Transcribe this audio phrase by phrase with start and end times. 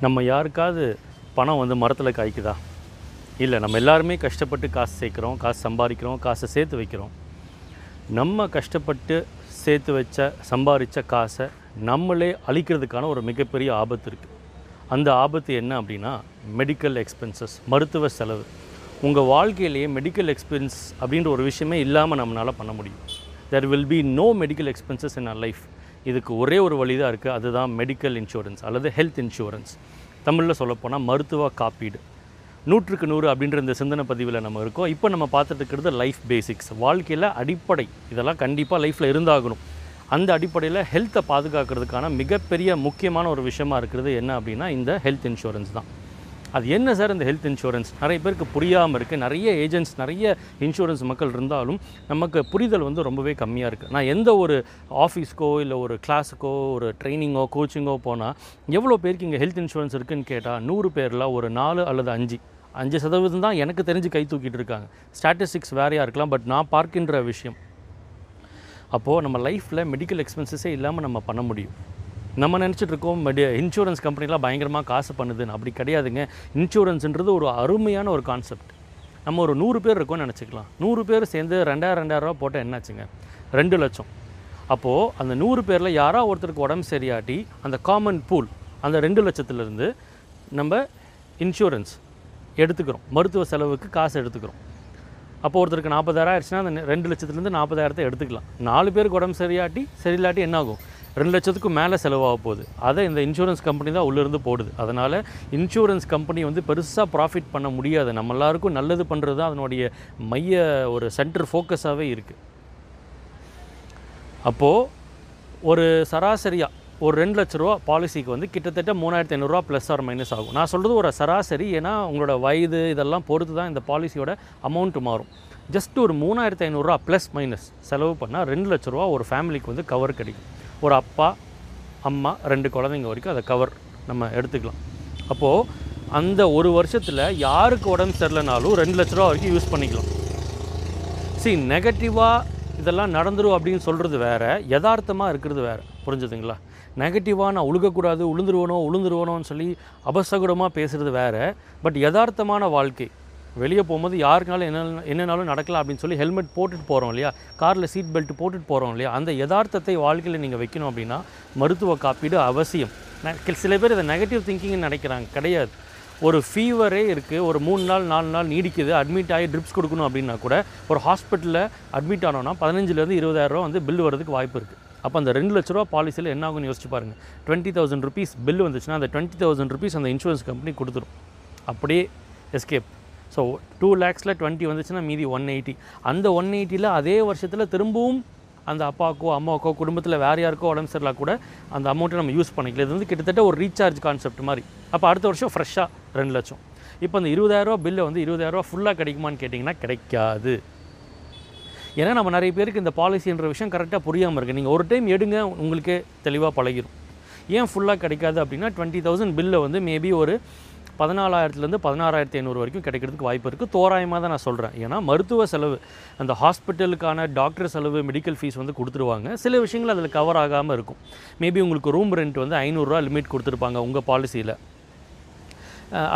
[0.00, 0.98] நம்ம யாருக்காவது
[1.34, 2.54] பணம் வந்து மரத்தில் காய்க்குதா?
[3.38, 7.12] இல்லை நம்ம எல்லாருமே கஷ்டப்பட்டு காசு சேர்க்குறோம் காசு சம்பாதிக்கிறோம் காசை சேர்த்து வைக்கிறோம்.
[8.10, 9.26] நம்ம கஷ்டப்பட்டு
[9.62, 11.46] சேர்த்து வச்ச சம்பாதிச்ச காசை
[11.76, 14.32] நம்மளே அழிக்கிறதுக்கான ஒரு மிகப்பெரிய ஆபத்து இருக்குது
[14.88, 16.12] அந்த ஆபத்து என்ன அப்படின்னா
[16.58, 18.44] மெடிக்கல் எக்ஸ்பென்சஸ் மருத்துவ செலவு.
[19.02, 23.00] உங்கள் வாழ்க்கையிலேயே மெடிக்கல் எக்ஸ்பென்ஸ் அப்படின்ற ஒரு விஷயமே இல்லாமல் நம்மளால் பண்ண முடியும்.
[23.52, 25.62] There will be no medical expenses in a life
[26.10, 29.72] இதுக்கு ஒரே ஒரு வழி தான் இருக்குது அதுதான் மெடிக்கல் இன்சூரன்ஸ் அல்லது ஹெல்த் இன்சூரன்ஸ்
[30.26, 31.98] தமிழில் சொல்லப்போனால் மருத்துவ காப்பீடு.
[32.70, 34.90] நூற்றுக்கு நூறு அப்படின்ற இந்த சிந்தனை பதிவில் நம்ம இருக்கோம்.
[34.94, 37.86] இப்போ நம்ம பார்த்துட்டு இருக்கிறது லைஃப் பேசிக்ஸ் வாழ்க்கையில் அடிப்படை.
[38.12, 39.62] இதெல்லாம் கண்டிப்பாக லைஃப்பில் இருந்தாகணும்.
[40.14, 45.88] அந்த அடிப்படையில் ஹெல்த்தை பாதுகாக்கிறதுக்கான மிகப்பெரிய முக்கியமான ஒரு விஷயமா இருக்கிறது என்ன அப்படின்னா இந்த ஹெல்த் இன்சூரன்ஸ் தான்.
[46.56, 50.34] அது என்ன சார் இந்த ஹெல்த் இன்சூரன்ஸ் நிறைய பேருக்கு புரியாமல் இருக்குது நிறைய ஏஜென்ட்ஸ் நிறைய
[50.66, 51.78] இன்சூரன்ஸ் மக்கள் இருந்தாலும்
[52.10, 54.56] நமக்கு புரிதல் வந்து ரொம்பவே கம்மியாக இருக்குது நான் எந்த ஒரு
[55.04, 58.34] ஆஃபீஸ்க்கோ இல்லை ஒரு கிளாஸுக்கோ ஒரு ட்ரைனிங்கோ கோச்சிங்கோ போனால்
[58.78, 62.38] எவ்வளோ பேருக்கு இங்கே ஹெல்த் இன்சூரன்ஸ் இருக்குன்னு கேட்டால் நூறு பேரில் ஒரு நாலு அல்லது அஞ்சு.
[62.82, 64.86] அஞ்சு சதவீதம் தான் எனக்கு தெரிஞ்சு கை தூக்கிட்டு இருக்காங்க.
[65.18, 67.56] ஸ்டாட்டிஸ்டிக்ஸ் வேறையாக இருக்கலாம் பட் நான் பார்க்கின்ற விஷயம்.
[68.96, 71.74] அப்போது நம்ம லைஃப்பில் மெடிக்கல் எக்ஸ்பென்சஸே இல்லாமல் நம்ம பண்ண முடியும்.
[72.42, 73.20] நம்ம நினச்சிட்டு இருக்கோம்
[73.60, 75.54] இன்சூரன்ஸ் கம்பெனிலாம் பயங்கரமாக காசு பண்ணுதுன்னு.
[75.56, 76.22] அப்படி கிடையாதுங்க.
[76.60, 78.70] இன்சூரன்ஸுன்றது ஒரு அருமையான ஒரு கான்செப்ட்
[79.26, 80.68] நம்ம ஒரு நூறு பேர் இருக்கோம்னு நினச்சிக்கலாம்.
[80.82, 83.04] நூறு பேர் சேர்ந்து ரெண்டாயிரம் ரெண்டாயிரம் ரூபா போட்டால் என்னாச்சுங்க?
[83.58, 84.08] ரெண்டு லட்சம்.
[84.74, 88.48] அப்போது அந்த நூறு பேரில் யாரோ ஒருத்தருக்கு உடம்பு சரியாட்டி அந்த காமன் பூல்
[88.86, 89.88] அந்த ரெண்டு லட்சத்துலேருந்து
[90.58, 90.82] நம்ம
[91.46, 91.92] இன்சூரன்ஸ்
[92.62, 93.04] எடுத்துக்கிறோம்.
[93.16, 94.60] மருத்துவ செலவுக்கு காசு எடுத்துக்கிறோம்.
[95.46, 98.46] அப்போ ஒருத்தருக்கு நாற்பதாயிரம் ஆயிடுச்சுன்னா அந்த ரெண்டு லட்சத்துலேருந்து நாற்பதாயிரத்தை எடுத்துக்கலாம்.
[98.68, 100.82] நாலு பேருக்கு உடம்பு சரியாட்டி சரியில்லாட்டி என்ன ஆகும்
[101.18, 102.62] ரெண்டு லட்சத்துக்கும் மேலே செலவாக போகுது.
[102.88, 104.70] அதை இந்த இன்சூரன்ஸ் கம்பெனி தான் உள்ளேருந்து போடுது.
[104.84, 105.16] அதனால்
[105.58, 108.12] இன்சூரன்ஸ் கம்பெனி வந்து பெருசாக ப்ராஃபிட் பண்ண முடியாது.
[108.18, 109.90] நம்ம எல்லாருக்கும் நல்லது பண்ணுறது தான் அதனுடைய
[110.32, 110.62] மைய
[110.94, 112.40] ஒரு சென்டர் ஃபோக்கஸாகவே இருக்குது
[114.50, 114.88] அப்போது
[115.72, 120.52] ஒரு சராசரியாக ஒரு ரெண்டு லட்ச ரூபா பாலிசிக்கு வந்து கிட்டத்தட்ட மூணாயிரத்தி ஐநூறுரூவா ப்ளஸ் ஆர் மைனஸ் ஆகும்.
[120.58, 124.32] நான் சொல்கிறது ஒரு சராசரி ஏன்னா உங்களோட வயது இதெல்லாம் பொறுத்து தான் இந்த பாலிசியோட
[124.68, 125.30] அமௌண்ட் மாறும்.
[125.76, 130.18] ஜஸ்ட் ஒரு மூணாயிரத்தி ஐநூறுரூவா ப்ளஸ் மைனஸ் செலவு பண்ணால் ரெண்டு லட்ச ரூபா ஒரு ஃபேமிலிக்கு வந்து கவர்
[130.20, 130.48] கிடைக்கும்.
[130.84, 131.28] ஒரு அப்பா
[132.08, 133.72] அம்மா ரெண்டு குழந்தைங்க வரைக்கும் அதை கவர்
[134.08, 134.80] நம்ம எடுத்துக்கலாம்.
[135.32, 135.68] அப்போது
[136.18, 140.10] அந்த ஒரு வருஷத்தில் யாருக்கு உடம்பு சரியில்லைனாலும் ரெண்டு லட்ச ரூபா வரைக்கும் யூஸ் பண்ணிக்கலாம்.
[141.42, 142.52] சரி நெகட்டிவாக
[142.82, 144.44] இதெல்லாம் நடந்துரும் அப்படின்னு சொல்கிறது வேற
[144.74, 145.78] யதார்த்தமாக இருக்கிறது வேற.
[146.06, 146.56] புரிஞ்சுதுங்களா?
[147.02, 149.68] நெகட்டிவாக நான் உழுகக்கூடாது உளுந்துருவனோ உளுந்துருவனோன்னு சொல்லி
[150.10, 151.44] அபசகுடமாக பேசுகிறது வேறு
[151.84, 153.06] பட் யதார்த்தமான வாழ்க்கை.
[153.62, 157.30] வெளியே போகும்போது யாருனாலும் என்ன என்னனாலும் நடக்கலாம் அப்படின்னு சொல்லி ஹெல்மெட் போட்டுட்டு போகிறோம் இல்லையா?
[157.60, 159.10] காரில் சீட் பெல்ட் போட்டுட்டு போகிறோம் இல்லையா?
[159.18, 161.18] அந்த யதார்த்தத்தை வாழ்க்கையில் நீங்கள் வைக்கணும் அப்படின்னா
[161.62, 162.92] மருத்துவ காப்பீடு அவசியம்.
[163.62, 165.26] சில பேர் இதை நெகட்டிவ் திங்கிங்னு நினைக்கிறாங்க.
[165.36, 165.70] கிடையாது.
[166.26, 168.90] ஒரு ஃபீவரே இருக்குது ஒரு மூணு நாள் நாலு நாள் நீடிக்குது.
[169.00, 170.56] அட்மிட் ஆகி ட்ரிப்ஸ் கொடுக்கணும் அப்படின்னா கூட
[170.90, 171.62] ஒரு ஹாஸ்பிட்டலில்
[171.98, 176.32] அட்மிட் ஆனோன்னா பதினஞ்சுலேருந்து இருபதாயிரரூவா வந்து பில் வரதுக்கு வாய்ப்பு இருக்குது அப்போ அந்த ரெண்டு லட்ச ரூபா பாலிசியில்
[176.34, 180.44] என்ன ஆகும்னு யோசிச்சு பாருங்கள் டுவெண்ட்டி தௌசண்ட் ருபீஸ் பில் வந்துச்சுன்னா அந்த டுவெண்ட்டி தௌசண்ட் ருபீஸ் அந்த இன்சூரன்ஸ்
[180.50, 181.12] கம்பெனி கொடுத்துரும்.
[181.72, 182.04] அப்படியே
[182.58, 182.88] எஸ்கேப்
[183.34, 183.42] ஸோ
[183.80, 185.74] டூ லேக்ஸில் டுவெண்ட்டி வந்துச்சுன்னா மீதி ஒன் எயிட்டி
[186.10, 188.20] அந்த ஒன் எயிட்டியில் அதே வருஷத்தில் திரும்பவும்
[188.70, 191.32] அந்த அப்பாவுக்கோ அம்மாவுக்கோ குடும்பத்தில் வேறு யாருக்கோ உடம்பு சரியில்லா கூட
[191.76, 192.86] அந்த அமௌண்ட்டை நம்ம யூஸ் பண்ணிக்கலாம்.
[192.86, 194.62] இது வந்து கிட்டத்தட்ட ஒரு ரீசார்ஜ் கான்செப்ட் மாதிரி.
[194.94, 195.88] அப்போ அடுத்த வருஷம் ஃப்ரெஷ்ஷாக
[196.20, 196.60] ரெண்டு லட்சம்.
[197.04, 200.54] இப்போ அந்த இருபதாயிரரூவா பில்லை வந்து இருபதாயிரரூவா ஃபுல்லாக கிடைக்குமான்னு கேட்டிங்கன்னா கிடைக்காது.
[202.00, 205.96] ஏன்னா நம்ம நிறைய பேருக்கு இந்த பாலிசின்ற விஷயம் கரெக்டாக புரியாமல் இருக்குது நீங்கள் ஒரு டைம் எடுங்க உங்களுக்கே
[206.26, 206.94] தெளிவாக பழகிடும்
[207.56, 210.34] ஏன் ஃபுல்லாக கிடைக்காது அப்படின்னா டுவெண்ட்டி தௌசண்ட் பில்லை வந்து மேபி ஒரு
[211.00, 213.72] பதினாலாயிரத்துலேருந்து பதினாறாயிரத்தி ஐநூறு வரைக்கும் கிடைக்கிறதுக்கு வாய்ப்பு இருக்குது.
[213.76, 214.74] தோராயமாக தான் நான் சொல்கிறேன்.
[214.84, 215.78] ஏன்னா மருத்துவ செலவு
[216.22, 219.34] அந்த ஹாஸ்பிட்டலுக்கான டாக்டர் செலவு மெடிக்கல் ஃபீஸ் வந்து கொடுத்துருவாங்க.
[219.44, 221.00] சில விஷயங்கள் அதில் கவர் ஆகாமல் இருக்கும்.
[221.44, 224.54] மேபி உங்களுக்கு ரூம் ரெண்ட் வந்து ஐநூறுரூவா லிமிட் கொடுத்துருப்பாங்க உங்கள் பாலிசியில்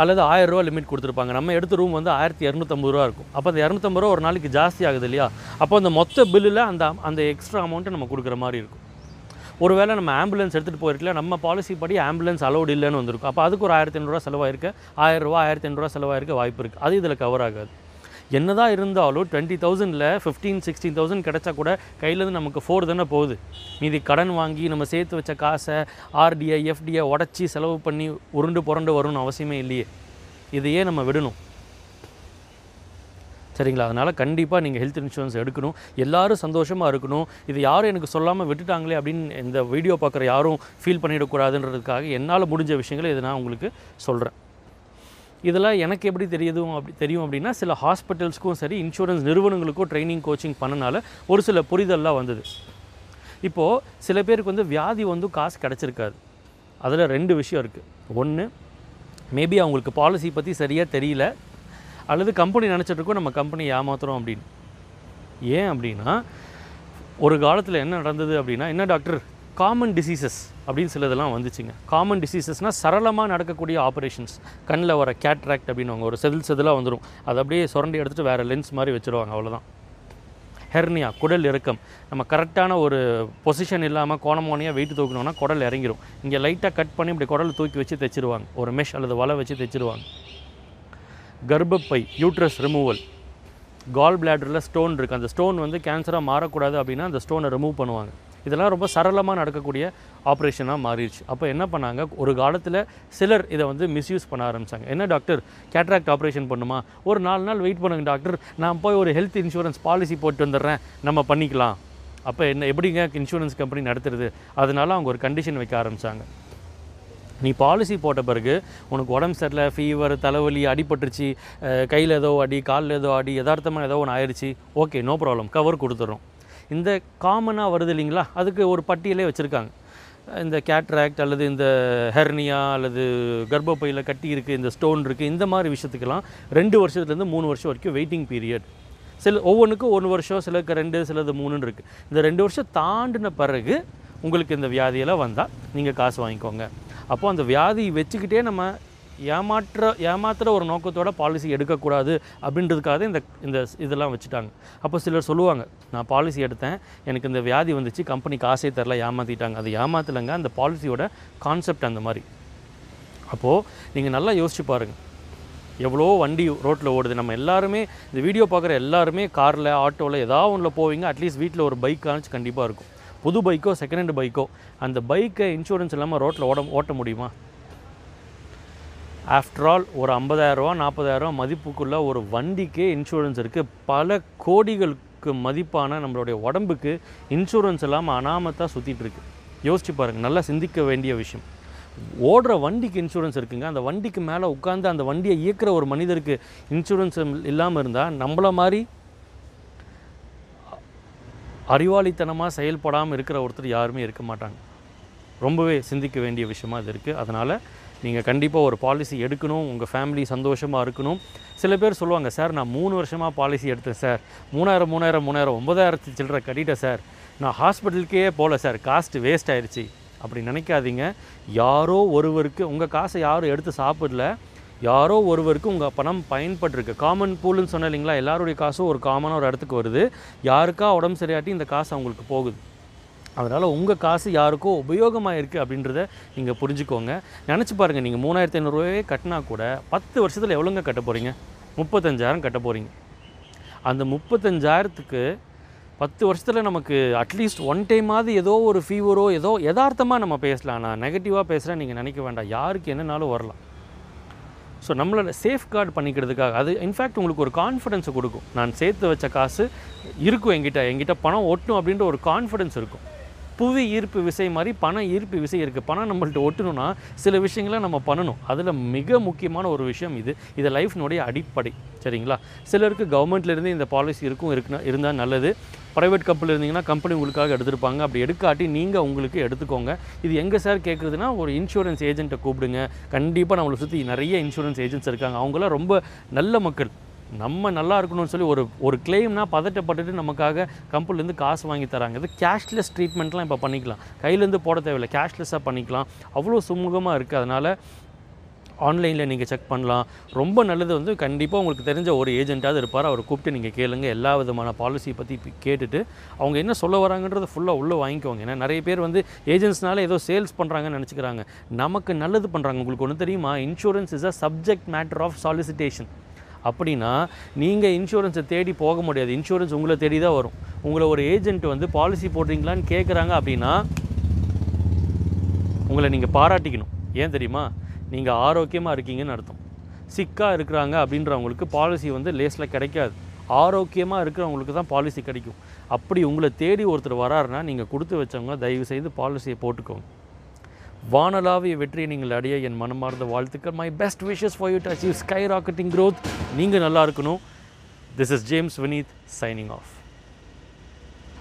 [0.01, 1.31] அல்லது ஆயிரம் ரூபா லிமிட் கொடுத்துருப்பாங்க.
[1.37, 3.29] நம்ம எடுத்த ரூம் வந்து ஆயிரத்தி இரநூத்தம்பது ரூபா இருக்கும்.
[3.35, 5.27] அப்போ அந்த இரநூத்தம்பது ரூபா ஒரு நாளைக்கு ஜாஸ்தி ஆகுது இல்லையா?
[5.63, 8.83] அப்போ அந்த மொத்த பில்லில் அந்த அந்த எக்ஸ்ட்ரா அமௌண்ட்டை நம்ம கொடுக்குற மாதிரி இருக்கும்.
[9.65, 13.29] ஒருவேளை நம்ம ஆம்புலன்ஸ் எடுத்துகிட்டு போயிருக்கல நம்ம பாலிசி படி ஆம்புலன்ஸ் அலௌட் இல்லைன்னு வந்திருக்கும்.
[13.31, 14.69] அப்போ அதுக்கு ஒரு ஆயிரத்தி ஐநூறுரூவா செலவாயிருக்கு.
[15.05, 17.71] ஆயிரம் ரூபா ஆயிரத்தி ஐநூறுரூவா செலவாயிருக்க வாய்ப்பு இருக்குது அது இதில் கவர் ஆகாது.
[18.37, 21.69] என்னதான் இருந்தாலும் டுவெண்ட்டி தௌசண்டில் ஃபிஃப்டீன் சிக்ஸ்டீன் தௌசண்ட் கிடைச்சா கூட
[22.01, 23.37] கையிலேருந்து நமக்கு ஃபோர் தானே போகுது.
[23.81, 25.77] மீதி கடன் வாங்கி நம்ம சேர்த்து வச்ச காசை
[26.25, 28.07] ஆர்டிஐ எஃப்டிஐ உடச்சி செலவு பண்ணி
[28.39, 29.87] உருண்டு புரண்டு வரும்னு அவசியமே இல்லையே.
[30.59, 31.37] இதையே நம்ம விடணும்.
[33.59, 33.87] சரிங்களா?
[33.89, 35.77] அதனால் கண்டிப்பாக நீங்கள் ஹெல்த் இன்சூரன்ஸ் எடுக்கணும்.
[36.05, 37.25] எல்லோரும் சந்தோஷமாக இருக்கணும்.
[37.53, 43.11] இது யாரும் எனக்கு சொல்லாமல் விட்டுட்டாங்களே அப்படின்னு இந்த வீடியோ பார்க்குற யாரும் ஃபீல் பண்ணிடக்கூடாதுன்றதுக்காக என்னால் முடிஞ்ச விஷயங்களை
[43.15, 43.69] இதை நான் உங்களுக்கு
[44.07, 44.37] சொல்கிறேன்
[45.49, 51.01] இதெல்லாம் எனக்கு எப்படி தெரியுதும் அப்படி தெரியும் அப்படின்னா சில ஹாஸ்பிட்டல்ஸ்க்கும் சரி இன்சூரன்ஸ் நிறுவனங்களுக்கும் ட்ரைனிங் கோச்சிங் பண்ணனால
[51.31, 52.43] ஒரு சில புரிதல்லாம் வந்தது.
[53.47, 56.15] இப்போது சில பேருக்கு வந்து வியாதி வந்து காசு கிடச்சிருக்காது.
[56.87, 58.45] அதில் ரெண்டு விஷயம் இருக்குது ஒன்று
[59.37, 61.23] மேபி அவங்களுக்கு பாலிசி பற்றி சரியாக தெரியல.
[62.13, 64.45] அல்லது கம்பெனி நினச்சிட்டு நம்ம கம்பெனி ஏமாத்துறோம் அப்படின்னு.
[65.57, 66.13] ஏன் அப்படின்னா
[67.25, 69.19] ஒரு காலத்தில் என்ன நடந்தது அப்படின்னா என்ன டாக்டர்?
[69.61, 71.73] காமன் டிசீசஸ் அப்படின்னு சிலதெல்லாம் வந்துச்சுங்க.
[71.91, 74.35] காமன் டிசீசஸ்னால் சரளமாக நடக்கக்கூடிய ஆப்ரேஷன்ஸ்
[74.69, 78.93] கண்ணில் வர கேட்ராக்ட் அப்படின்னு ஒரு செதில் செதிலாக வந்துடும் அதை அப்படியே சுரண்டி எடுத்துகிட்டு வேறு லென்ஸ் மாதிரி
[78.97, 79.65] வச்சுருவாங்க அவ்வளோதான்
[80.73, 81.79] ஹெர்னியா குடல் இறக்கம்.
[82.09, 82.97] நம்ம கரெக்டான ஒரு
[83.45, 86.01] பொசிஷன் இல்லாமல் கோணமோனியாக வெயிட் தூக்கணும்னா குடல் இறங்கிரும்.
[86.23, 88.47] இங்கே லைட்டாக கட் பண்ணி இப்படி குடல் தூக்கி வச்சு தைச்சிருவாங்க.
[88.61, 90.03] ஒரு மெஷ் அல்லது வலை வச்சு தைச்சிருவாங்க.
[91.47, 92.97] கர்ப்பப்பை யூட்ரஸ் ரிமூவல்
[93.97, 98.11] கால் பிளாடரில் ஸ்டோன் இருக்குது அந்த ஸ்டோன் வந்து கேன்சராக மாறக்கூடாது அப்படின்னா அந்த ஸ்டோனை ரிமூவ் பண்ணுவாங்க.
[98.47, 99.85] இதெல்லாம் ரொம்ப சரளமாக நடக்கக்கூடிய
[100.31, 101.21] ஆப்ரேஷனாக மாறிடுச்சு.
[101.31, 102.01] அப்போ என்ன பண்ணாங்க?
[102.21, 102.79] ஒரு காலத்தில்
[103.19, 104.85] சிலர் இதை வந்து மிஸ்யூஸ் பண்ண ஆரம்பிச்சாங்க.
[104.93, 105.41] என்ன டாக்டர்
[105.75, 106.79] கேட்ராக்ட் ஆப்ரேஷன் பண்ணுமா?
[107.09, 110.81] ஒரு நாலு நாள் வெயிட் பண்ணுங்க டாக்டர் நான் போய் ஒரு ஹெல்த் இன்சூரன்ஸ் பாலிசி போட்டு வந்துடுறேன்.
[111.09, 111.77] நம்ம பண்ணிக்கலாம்.
[112.31, 114.29] அப்போ என்ன எப்படிங்க இன்சூரன்ஸ் கம்பெனி நடத்துறது?
[114.63, 116.25] அதனால அவங்க ஒரு கண்டிஷன் வைக்க ஆரம்பித்தாங்க
[117.43, 118.53] நீ பாலிசி போட்ட பிறகு
[118.93, 121.27] உனக்கு உடம்பு சரியில்லை ஃபீவர் தலைவலி அடிபட்டுருச்சு
[121.93, 124.49] கையில் ஏதோ அடி காலில் ஏதோ அடி யதார்த்தமாக ஏதோ ஒன்று ஆயிடுச்சு
[124.83, 126.23] ஓகே நோ ப்ராப்ளம் கவர் கொடுத்துட்றோம்.
[126.75, 126.89] இந்த
[127.25, 128.25] காமனாக வருது இல்லைங்களா?
[128.39, 129.71] அதுக்கு ஒரு பட்டியலே வச்சுருக்காங்க.
[130.43, 131.65] இந்த கேட்ராக்ட் அல்லது இந்த
[132.17, 133.03] ஹெர்னியா அல்லது
[133.51, 136.25] கர்ப்பப்பையில் கட்டி இருக்குது இந்த ஸ்டோன் இருக்குது இந்த மாதிரி விஷயத்துக்கெல்லாம்
[136.59, 138.67] ரெண்டு வருஷத்துலேருந்து மூணு வருஷம் வரைக்கும் வெயிட்டிங் பீரியட்
[139.23, 143.75] சில ஒவ்வொன்றுக்கும் ஒரு வருஷம் சிலருக்கு ரெண்டு சிலது மூணுன்னு இருக்குது இந்த ரெண்டு வருஷம் தாண்டின பிறகு
[144.25, 146.63] உங்களுக்கு இந்த வியாதியெல்லாம் வந்தால் நீங்கள் காசு வாங்கிக்கோங்க.
[147.11, 148.63] அப்போது அந்த வியாதி வச்சுக்கிட்டே நம்ம
[149.37, 152.13] ஏமாற்ற ஏமாத்துகிற ஒரு நோக்கத்தோட பாலிசி எடுக்கக்கூடாது
[152.45, 154.49] அப்படின்றதுக்காக இந்த இந்த இதெல்லாம் வச்சுட்டாங்க.
[154.85, 155.63] அப்போ சிலர் சொல்லுவாங்க
[155.93, 156.77] நான் பாலிசி எடுத்தேன்
[157.09, 161.05] எனக்கு இந்த வியாதி வந்துச்சு கம்பெனி காசே தரல ஏமாற்றிட்டாங்க அது ஏமாத்தலைங்க அந்த பாலிசியோட
[161.45, 162.23] கான்செப்ட் அந்த மாதிரி.
[163.33, 165.01] அப்போது நீங்கள் நல்லா யோசிச்சு பாருங்கள்
[165.87, 167.19] எவ்வளோ வண்டி ரோட்டில் ஓடுது.
[167.19, 167.81] நம்ம எல்லாருமே
[168.11, 172.67] இந்த வீடியோ பார்க்குற எல்லாருமே காரில் ஆட்டோவில் ஏதாவது ஒன்றில் போவீங்க அட்லீஸ்ட் வீட்டில் ஒரு பைக் காணிச்சு கண்டிப்பாக
[172.69, 172.89] இருக்கும்.
[173.23, 174.45] புது பைக்கோ செகண்ட் ஹேண்ட் பைக்கோ
[174.85, 177.29] அந்த பைக்கை இன்சூரன்ஸ் இல்லாமல் ரோட்டில் ஓட ஓட்ட முடியுமா?
[179.37, 186.91] ஆஃப்டர் ஆல் ஒரு ஐம்பதாயிரரூவா நாற்பதாயிரரூவா மதிப்புக்குள்ள ஒரு வண்டிக்கே இன்சூரன்ஸ் இருக்குது பல கோடிகளுக்கு மதிப்பான நம்மளுடைய உடம்புக்கு
[187.29, 189.23] இன்சூரன்ஸ் இல்லாமல் அனாமத்தாக சுற்றிட்டுருக்கு
[189.63, 191.45] யோசிச்சு பாருங்கள் நல்லா சிந்திக்க வேண்டிய விஷயம்.
[192.31, 193.65] ஓடுற வண்டிக்கு இன்சூரன்ஸ் இருக்குங்க.
[193.71, 196.35] அந்த வண்டிக்கு மேலே உட்காந்து அந்த வண்டியை இயக்குற ஒரு மனிதருக்கு
[196.75, 197.17] இன்சூரன்ஸ்
[197.51, 198.79] இல்லாமல் இருந்தால் நம்மள மாதிரி
[201.75, 204.57] அறிவாளித்தனமாக செயல்படாமல் இருக்கிற ஒருத்தர் யாருமே இருக்க மாட்டாங்க.
[205.45, 207.53] ரொம்பவே சிந்திக்க வேண்டிய விஷயமா இது இருக்குது அதனால்
[208.03, 209.65] நீங்கள் கண்டிப்பாக ஒரு பாலிசி எடுக்கணும்.
[209.71, 211.19] உங்கள் ஃபேமிலி சந்தோஷமாக இருக்கணும்.
[211.61, 214.21] சில பேர் சொல்லுவாங்க சார் நான் மூணு வருஷமாக பாலிசி எடுத்தேன் சார்.
[214.55, 217.01] மூணாயிரம் மூணாயிரம் மூணாயிரம் ஒன்பதாயிரத்து சில்லற கட்டிட்டேன் சார்.
[217.43, 218.79] நான் ஹாஸ்பிட்டலுக்கே போகல சார்.
[218.89, 219.83] காஸ்ட்டு வேஸ்ட் ஆயிடுச்சு
[220.23, 221.03] அப்படி நினைக்காதீங்க.
[221.61, 224.23] யாரோ ஒருவருக்கு உங்கள் காசை யாரும் எடுத்து சாப்பிடல.
[224.87, 226.93] யாரோ ஒருவருக்கு உங்கள் பணம் பயன்பட்டிருக்கு.
[227.03, 228.13] காமன் பூல்னு சொன்ன இல்லைங்களா?
[228.21, 230.03] எல்லாருடைய காசும் ஒரு காமனாக ஒரு இடத்துக்கு வருது.
[230.49, 232.57] யாருக்கா உடம்பு சரியாட்டி இந்த காசு அவங்களுக்கு போகுது.
[233.39, 235.99] அதனால் உங்கள் காசு யாருக்கோ உபயோகமாக இருக்குது அப்படின்றத
[236.37, 237.13] நீங்கள் புரிஞ்சுக்கோங்க.
[237.49, 241.31] நினச்சி பாருங்கள் நீங்கள் மூணாயிரத்தி ஐநூறுரூவாயே கட்டினா கூட பத்து வருஷத்தில் எவ்வளோங்க கட்ட போகிறீங்க
[241.79, 242.89] முப்பத்தஞ்சாயிரம் கட்ட போகிறீங்க
[243.89, 245.23] அந்த முப்பத்தஞ்சாயிரத்துக்கு
[246.01, 250.83] பத்து வருஷத்தில் நமக்கு அட்லீஸ்ட் ஒன் டைமாவது ஏதோ ஒரு ஃபீவரோ ஏதோ யதார்த்தமாக நம்ம பேசலாம்.
[250.85, 252.49] நான் நெகட்டிவாக பேசுகிறேன் நீங்கள் நினைக்க வேண்டாம்.
[252.57, 253.59] யாருக்கு என்னன்னாலும் வரலாம்.
[254.85, 258.45] ஸோ நம்மளோட சேஃப்கார்டு பண்ணிக்கிறதுக்காக அது இன்ஃபேக்ட் உங்களுக்கு ஒரு கான்ஃபிடென்ஸை கொடுக்கும்.
[258.57, 259.65] நான் சேர்த்து வச்ச காசு
[260.27, 263.05] இருக்கும் எங்கிட்ட எங்கிட்ட பணம் ஒட்டும் அப்படின்ற ஒரு கான்ஃபிடென்ஸ் இருக்கும்.
[263.59, 266.85] புவி ஈர்ப்பு விசை மாதிரி பண ஈர்ப்பு விசை இருக்குது பணம் நம்மள்ட்ட ஒட்டணும்னா
[267.23, 268.37] சில விஷயங்களை நம்ம பண்ணணும்.
[268.51, 270.33] அதில் மிக முக்கியமான ஒரு விஷயம் இது.
[270.59, 271.71] இது லைஃப்னுடைய அடிப்படை.
[272.03, 272.37] சரிங்களா?
[272.71, 275.51] சிலருக்கு கவர்மெண்ட்லேருந்து இந்த பாலிசி இருக்கும் இருக்குன்னா இருந்தால் நல்லது.
[275.99, 277.99] ப்ரைவேட் கம்பெனியில் இருந்தீங்கன்னா கம்பெனி உங்களுக்காக எடுத்திருப்பாங்க.
[278.05, 279.93] அப்படி எடுக்காட்டி நீங்கள் உங்களுக்கு எடுத்துக்கோங்க.
[280.25, 282.81] இது எங்கே சார் கேட்குறதுனா ஒரு இன்சூரன்ஸ் ஏஜென்ட்டை கூப்பிடுங்க.
[283.17, 285.37] கண்டிப்பாக நம்மளை சுற்றி நிறைய இன்சூரன்ஸ் ஏஜென்ட்ஸ் இருக்காங்க.
[285.43, 286.01] அவங்களாம் ரொம்ப
[286.39, 286.91] நல்ல மக்கள்.
[287.41, 292.19] நம்ம நல்லா இருக்கணும்னு சொல்லி ஒரு ஒரு கிளைம்னா பதட்டப்பட்டுட்டு நமக்காக கம்பெனிலேருந்து காசு வாங்கி தராங்க.
[292.21, 294.01] இது கேஷ்லெஸ் ட்ரீட்மெண்ட்லாம் இப்போ பண்ணிக்கலாம்.
[294.23, 295.09] கையிலேருந்து போட தேவையில்லை.
[295.17, 296.07] கேஷ்லெஸ்ஸாக பண்ணிக்கலாம்.
[296.39, 297.69] அவ்வளோ சுமூகமாக இருக்குது அதனால்
[298.87, 300.05] ஆன்லைனில் நீங்கள் செக் பண்ணலாம்.
[300.39, 303.09] ரொம்ப நல்லது வந்து கண்டிப்பாக உங்களுக்கு தெரிஞ்ச ஒரு ஏஜென்ட்டாவது இருப்பார்.
[303.09, 304.05] அவரை கூப்பிட்டு நீங்கள் கேளுங்க.
[304.15, 306.01] எல்லா விதமான பாலிசியை பற்றி கேட்டுட்டு
[306.41, 308.43] அவங்க என்ன சொல்ல வராங்கன்றத ஃபுல்லாக உள்ளே வாங்கிக்கோங்க.
[308.45, 309.21] ஏன்னா நிறைய பேர் வந்து
[309.55, 311.43] ஏஜென்ட்ஸ்னால ஏதோ சேல்ஸ் பண்ணுறாங்கன்னு நினச்சிக்கிறாங்க.
[311.83, 313.53] நமக்கு நல்லது பண்ணுறாங்க உங்களுக்கு ஒன்று தெரியுமா?
[313.67, 316.09] Insurance is a subject matter of solicitation
[316.69, 317.11] அப்படின்னா
[317.61, 319.31] நீங்கள் இன்சூரன்ஸை தேடி போக முடியாது.
[319.37, 320.55] இன்சூரன்ஸ் உங்களை தேடி தான் வரும்.
[320.87, 323.71] உங்களை ஒரு ஏஜென்ட் வந்து பாலிசி போடுறீங்களான்னு கேட்குறாங்க அப்படின்னா
[325.91, 326.91] உங்களை நீங்கள் பாராட்டிக்கணும்.
[327.21, 327.63] ஏன் தெரியுமா?
[328.13, 329.59] நீங்கள் ஆரோக்கியமாக இருக்கீங்கன்னு அர்த்தம்.
[330.15, 333.13] சிக்காக இருக்கிறாங்க அப்படின்றவங்களுக்கு பாலிசி வந்து லேஸில் கிடைக்காது.
[333.63, 335.59] ஆரோக்கியமாக இருக்கிறவங்களுக்கு தான் பாலிசி கிடைக்கும்.
[335.95, 340.05] அப்படி உங்களை தேடி ஒருத்தர் வராருன்னா நீங்கள் கொடுத்து வச்சவங்க தயவு செய்து பாலிசியை போட்டுக்கோங்க.
[341.13, 343.77] வானலாவிய வெற்றியை நீங்கள் அடைய என் மனமார்ந்த வாழ்த்துக்கள்.
[343.81, 346.25] My best wishes for you to achieve sky rocketing growth
[346.59, 347.39] நீங்கள் நல்லா இருக்கணும்.
[348.19, 349.93] This is James Vineeth signing off